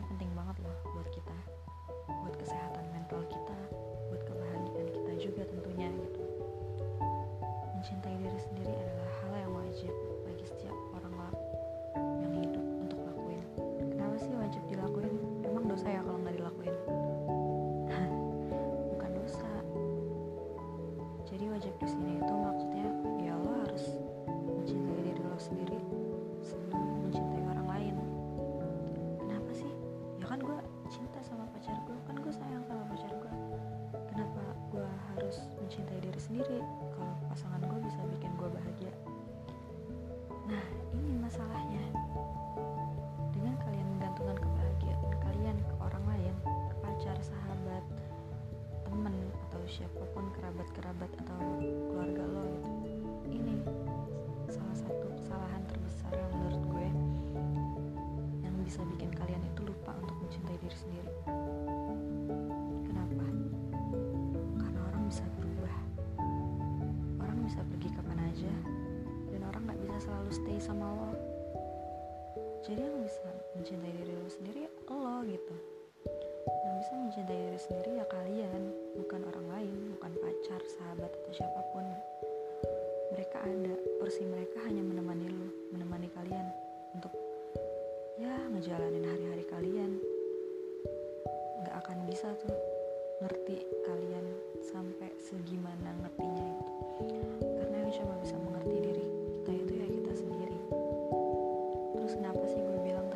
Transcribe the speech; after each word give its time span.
ini 0.00 0.08
penting 0.16 0.32
banget 0.32 0.56
loh 0.64 0.72
buat 0.96 1.12
kita 1.12 1.36
buat 2.24 2.32
kesehatan 2.40 2.88
mental 2.88 3.20
kita 3.28 3.58
buat 4.08 4.24
kebahagiaan 4.24 4.88
kita 4.96 5.12
juga 5.20 5.44
tentunya 5.44 5.92
gitu. 5.92 6.24
Mencintai 7.76 8.16
diri 8.16 8.40
sendiri 8.40 8.72
adalah 8.80 9.10
hal 9.20 9.32
yang 9.44 9.52
wajib 9.60 9.92
bagi 10.24 10.48
setiap 10.48 10.72
orang 10.96 11.12
yang 12.16 12.32
hidup 12.32 12.64
untuk 12.80 12.96
lakuin. 13.12 13.44
Kenapa 13.92 14.16
sih 14.24 14.32
wajib 14.40 14.62
dilakuin? 14.72 15.12
Emang 15.44 15.68
dosa 15.68 15.84
ya 15.92 16.00
kalau 16.00 16.16
nggak 16.24 16.36
dilakuin? 16.40 16.74
Bukan 18.96 19.10
dosa. 19.20 19.52
Jadi 21.28 21.44
wajib 21.44 21.76
di 21.76 21.86
sini 21.92 22.16
itu 22.16 22.32
maksudnya 22.40 22.69
sama 70.70 70.86
lo. 70.86 71.10
Jadi 72.62 72.78
yang 72.78 73.02
bisa 73.02 73.26
mencintai 73.58 73.90
diri 73.90 74.14
lo 74.14 74.30
sendiri 74.30 74.70
lo 74.86 75.18
gitu. 75.26 75.56
Yang 76.46 76.74
bisa 76.78 76.92
mencintai 76.94 77.38
diri 77.42 77.58
sendiri 77.58 77.90
ya 77.98 78.06
kalian 78.06 78.62
bukan 78.94 79.20
orang 79.34 79.46
lain 79.50 79.74
bukan 79.98 80.14
pacar 80.22 80.62
sahabat 80.78 81.10
atau 81.10 81.32
siapa 81.34 81.58
pun. 81.74 81.82
Mereka 83.10 83.42
ada 83.42 83.74
porsi 83.98 84.22
mereka 84.22 84.62
hanya 84.62 84.86
menemani 84.86 85.26
lo 85.26 85.50
menemani 85.74 86.06
kalian 86.14 86.46
untuk 86.94 87.10
ya 88.22 88.38
ngejalanin 88.54 89.10
hari-hari 89.10 89.44
kalian. 89.50 89.98
Nggak 91.66 91.76
akan 91.82 91.98
bisa 92.06 92.30
tuh 92.38 92.54
ngerti 93.26 93.66
kalian 93.90 94.26
sampai 94.62 95.10
segimana 95.18 95.98
ngertinya 95.98 96.46
itu. 96.46 96.70
Karena 97.58 97.76
yang 97.82 97.90
cuma 97.90 98.14
bisa 98.22 98.38
mengerti 98.38 98.76
diri 98.78 99.09
itu 99.54 99.72
ya 99.74 99.86
kita 99.90 100.12
sendiri. 100.14 100.58
Terus 101.98 102.12
kenapa 102.14 102.44
sih 102.46 102.60
gue 102.62 102.78
bilang 102.86 103.09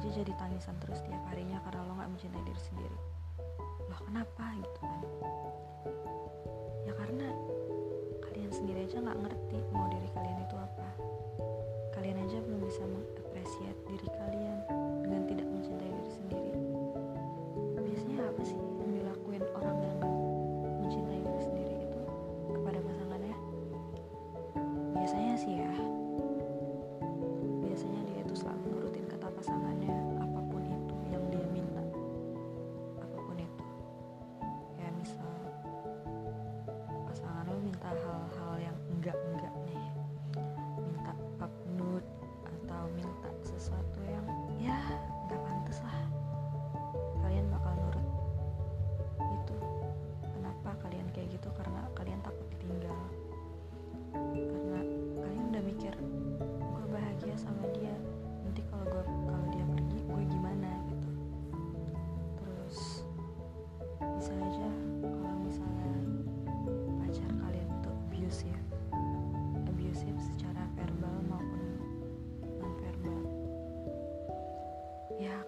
aja 0.00 0.24
jadi 0.24 0.32
tangisan 0.40 0.72
terus 0.80 1.04
tiap 1.04 1.20
harinya 1.28 1.60
karena 1.60 1.84
lo 1.84 1.92
nggak 1.92 2.08
mencintai 2.08 2.40
diri 2.40 2.62
sendiri. 2.72 2.98
Loh 3.92 4.00
kenapa 4.08 4.44
gitu 4.56 4.80
kan? 4.80 5.02
Ya 6.88 6.92
karena 6.96 7.28
kalian 8.24 8.48
sendiri 8.48 8.88
aja 8.88 8.96
nggak 8.96 9.18
ngerti 9.28 9.58
mau 9.76 9.92
diri 9.92 10.08
kalian 10.16 10.40
itu 10.40 10.56
apa 10.56 10.79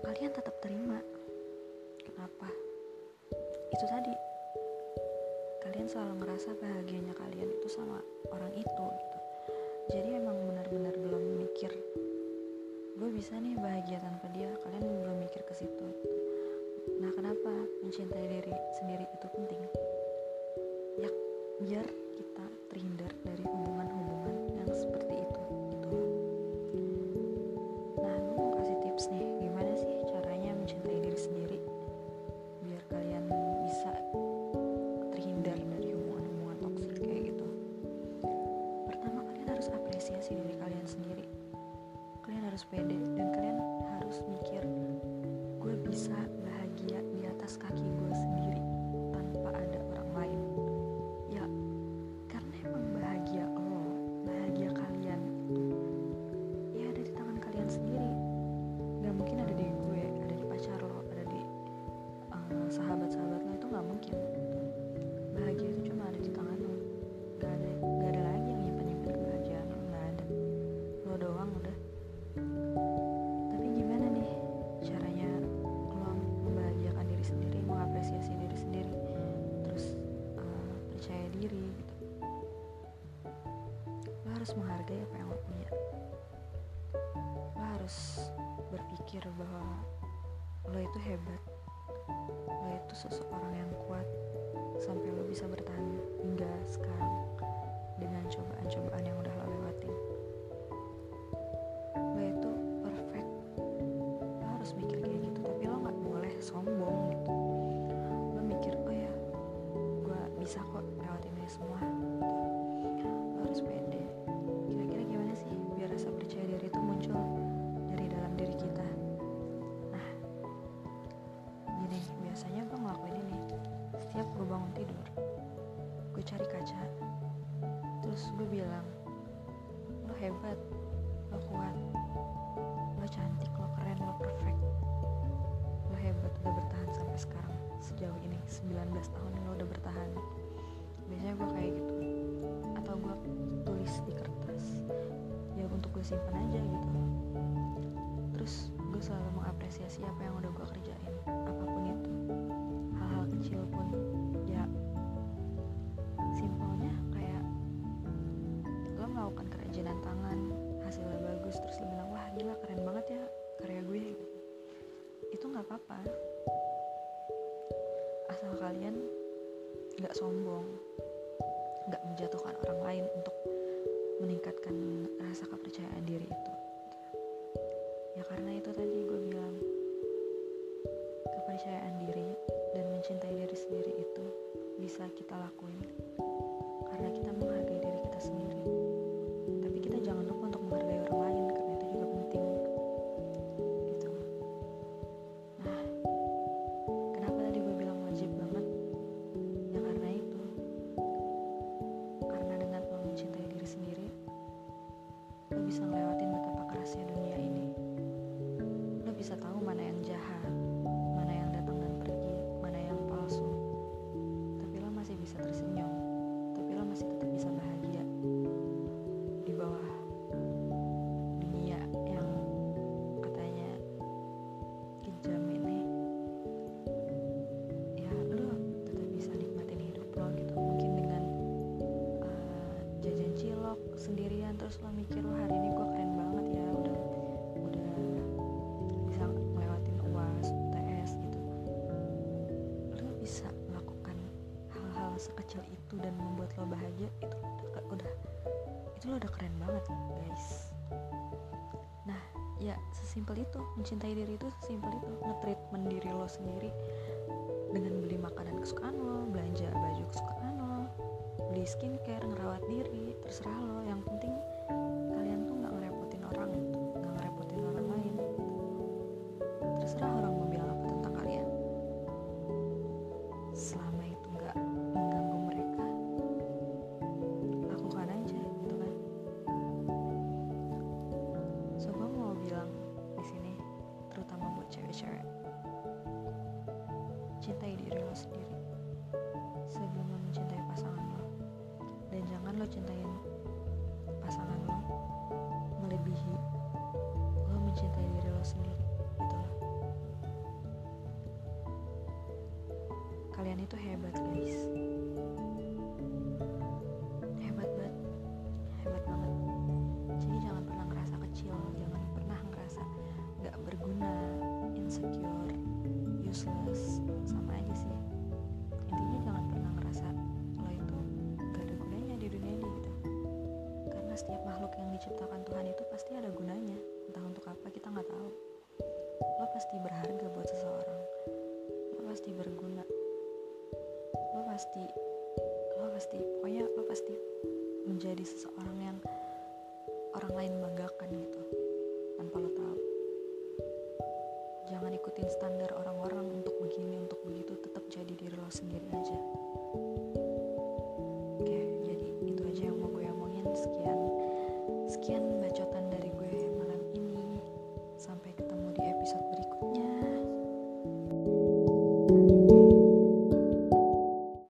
kalian 0.03 0.35
tetap 0.35 0.55
terima. 0.59 0.99
Kenapa? 2.03 2.51
Itu 3.71 3.85
tadi. 3.87 4.15
Kalian 5.63 5.87
selalu 5.87 6.27
ngerasa 6.27 6.59
bahagianya 6.59 7.15
kalian 7.15 7.49
itu 7.49 7.69
sama 7.71 8.03
orang 8.35 8.51
itu 8.59 8.85
gitu. 8.99 9.19
Jadi 9.95 10.09
emang 10.19 10.37
benar-benar 10.43 10.95
belum 10.99 11.23
mikir 11.47 11.71
gue 12.93 13.11
bisa 13.15 13.35
nih 13.39 13.55
bahagia 13.59 14.03
tanpa 14.03 14.27
dia. 14.35 14.51
Kalian 14.67 14.85
belum 15.07 15.17
mikir 15.23 15.43
ke 15.47 15.55
situ. 15.55 15.87
Gitu. 15.87 16.19
nah 16.99 17.15
kenapa 17.15 17.51
mencintai 17.87 18.27
diri 18.27 18.55
sendiri 18.83 19.07
itu 19.07 19.27
penting? 19.31 19.63
Ya 20.99 21.11
biar 21.63 21.87
kita 22.19 22.47
terhindar 22.75 23.11
dari 23.23 23.43
hubungan-hubungan 23.47 24.37
yang 24.59 24.71
seperti 24.75 25.12
pede 42.73 42.97
dan 43.21 43.29
kalian 43.37 43.61
harus 43.85 44.25
mikir 44.33 44.65
gue 45.61 45.75
bisa 45.85 46.17
bahagia 46.41 47.05
di 47.13 47.29
atas 47.29 47.61
kaki 47.61 47.85
gue 47.85 48.13
sendiri 48.17 48.52
berpikir 89.13 89.29
bahwa 89.37 89.77
lo 90.73 90.79
itu 90.81 90.99
hebat. 91.05 91.43
Lo 92.49 92.69
itu 92.73 92.95
seseorang 92.97 93.53
yang 93.53 93.69
kuat 93.85 94.09
sampai 94.81 95.13
lo 95.13 95.29
bisa 95.29 95.45
bertahan 95.45 96.01
hingga 96.25 96.49
sekarang 96.65 97.37
dengan 98.01 98.25
cobaan-cobaan 98.33 99.05
yang 99.05 99.21
bilang 128.63 128.87
lo 130.07 130.15
hebat 130.23 130.59
lo 131.35 131.39
kuat 131.51 131.75
lo 133.03 133.07
cantik 133.11 133.51
lo 133.59 133.67
keren 133.75 133.99
lo 133.99 134.15
perfect. 134.23 134.63
Lo 135.91 135.97
hebat 135.99 136.31
udah 136.47 136.55
bertahan 136.55 136.91
sampai 136.95 137.19
sekarang 137.19 137.57
sejauh 137.83 138.15
ini 138.23 138.39
19 138.47 138.95
tahun 138.95 139.31
lo 139.43 139.59
udah 139.59 139.67
bertahan. 139.67 140.11
Biasanya 141.11 141.35
gue 141.35 141.49
kayak 141.51 141.73
gitu 141.75 141.95
atau 142.79 142.95
gue 143.03 143.15
tulis 143.67 143.95
di 144.07 144.15
kertas 144.15 144.65
ya 145.59 145.67
untuk 145.67 145.91
gue 145.99 146.05
simpan 146.07 146.47
aja 146.47 146.63
gitu. 146.63 146.99
Terus 148.39 148.71
gue 148.79 149.03
selalu 149.03 149.43
mengapresiasi 149.43 150.07
apa 150.07 150.22
menjatuhkan 172.13 172.53
orang 172.69 172.81
lain 172.85 173.05
untuk 173.17 173.33
meningkatkan 174.21 174.77
rasa 175.17 175.49
kepercayaan 175.49 176.05
diri 176.05 176.29
itu. 176.29 176.53
Ya 178.21 178.23
karena 178.29 178.53
itu 178.61 178.69
tadi 178.69 179.09
gue 179.09 179.21
bilang 179.33 179.57
kepercayaan 181.33 182.05
diri 182.05 182.29
dan 182.77 182.85
mencintai 182.93 183.33
diri 183.33 183.57
sendiri 183.57 183.93
itu 183.97 184.25
bisa 184.77 185.09
kita 185.17 185.33
lakuin 185.41 185.89
karena 186.93 187.09
kita 187.17 187.31
menghargai 187.33 187.81
diri 187.81 188.01
kita 188.13 188.21
sendiri. 188.21 188.61
Tapi 189.65 189.79
kita 189.81 189.99
jangan 190.05 190.29
lupa 190.29 190.53
untuk 190.53 190.63
menghargai 190.69 191.01
orang 191.09 191.21
lain 191.33 191.45
sekecil 245.53 245.69
itu 245.69 245.95
dan 246.01 246.17
membuat 246.17 246.49
lo 246.57 246.65
bahagia 246.65 247.13
itu 247.21 247.37
udah, 247.37 247.85
udah 247.93 248.11
itu 248.97 249.05
lo 249.05 249.21
udah 249.21 249.31
keren 249.37 249.53
banget 249.61 249.85
guys. 250.17 250.73
Nah 252.09 252.21
ya 252.57 252.73
sesimpel 252.97 253.45
itu 253.45 253.61
mencintai 253.77 254.17
diri 254.17 254.41
itu 254.41 254.49
sesimpel 254.65 254.97
itu 254.97 255.13
nge-treatment 255.21 255.85
diri 255.93 256.09
lo 256.09 256.25
sendiri 256.25 256.73
kalian 303.43 303.67
itu 303.67 303.75
hebat 303.75 304.15
guys. 304.15 304.55
Hebat 307.43 307.71
banget. 307.75 307.95
Hebat 308.87 309.03
banget. 309.03 309.33
Jadi 310.23 310.37
jangan 310.47 310.63
pernah 310.63 310.87
ngerasa 310.87 311.15
kecil 311.27 311.51
jangan 311.75 312.03
pernah 312.15 312.39
ngerasa 312.39 312.83
nggak 313.43 313.57
berguna 313.67 314.15
insecure 314.79 315.59
useless 316.23 317.03
sama 317.27 317.59
aja 317.59 317.75
sih. 317.83 317.91
Intinya 318.95 319.19
jangan 319.27 319.45
pernah 319.51 319.71
ngerasa 319.75 320.07
lo 320.63 320.71
itu 320.71 320.99
gak 321.51 321.67
ada 321.67 321.75
gunanya 321.83 322.15
di 322.23 322.27
dunia 322.31 322.55
ini 322.63 322.69
gitu. 322.79 322.91
Karena 323.91 324.15
setiap 324.15 324.43
makhluk 324.47 324.71
yang 324.79 324.95
diciptakan 324.95 325.43
Tuhan 325.51 325.67
itu 325.67 325.83
pasti 325.91 326.15
ada 326.15 326.31
gunanya. 326.31 326.79
Entah 327.11 327.27
untuk 327.27 327.43
apa 327.51 327.67
kita 327.75 327.91
nggak 327.91 328.07
tahu. 328.07 328.31
Lo 329.19 329.47
pasti 329.51 329.75
berharga 329.83 330.31
buat 330.31 330.47
seseorang. 330.47 331.01
Lo 331.99 332.07
pasti 332.07 332.31
berguna 332.31 332.87
pasti 334.53 334.85
lo 335.81 335.89
pasti 335.97 336.21
pokoknya 336.21 336.69
lo 336.77 336.85
pasti 336.85 337.17
menjadi 337.89 338.21
seseorang 338.21 338.79
yang 338.85 338.99
orang 340.13 340.33
lain 340.37 340.53
banggakan 340.61 341.09
gitu 341.09 341.43
tanpa 342.21 342.37
lo 342.37 342.53
tahu. 342.53 342.79
Jangan 344.69 344.93
ikutin 344.93 345.29
standar 345.33 345.73
orang-orang 345.73 345.92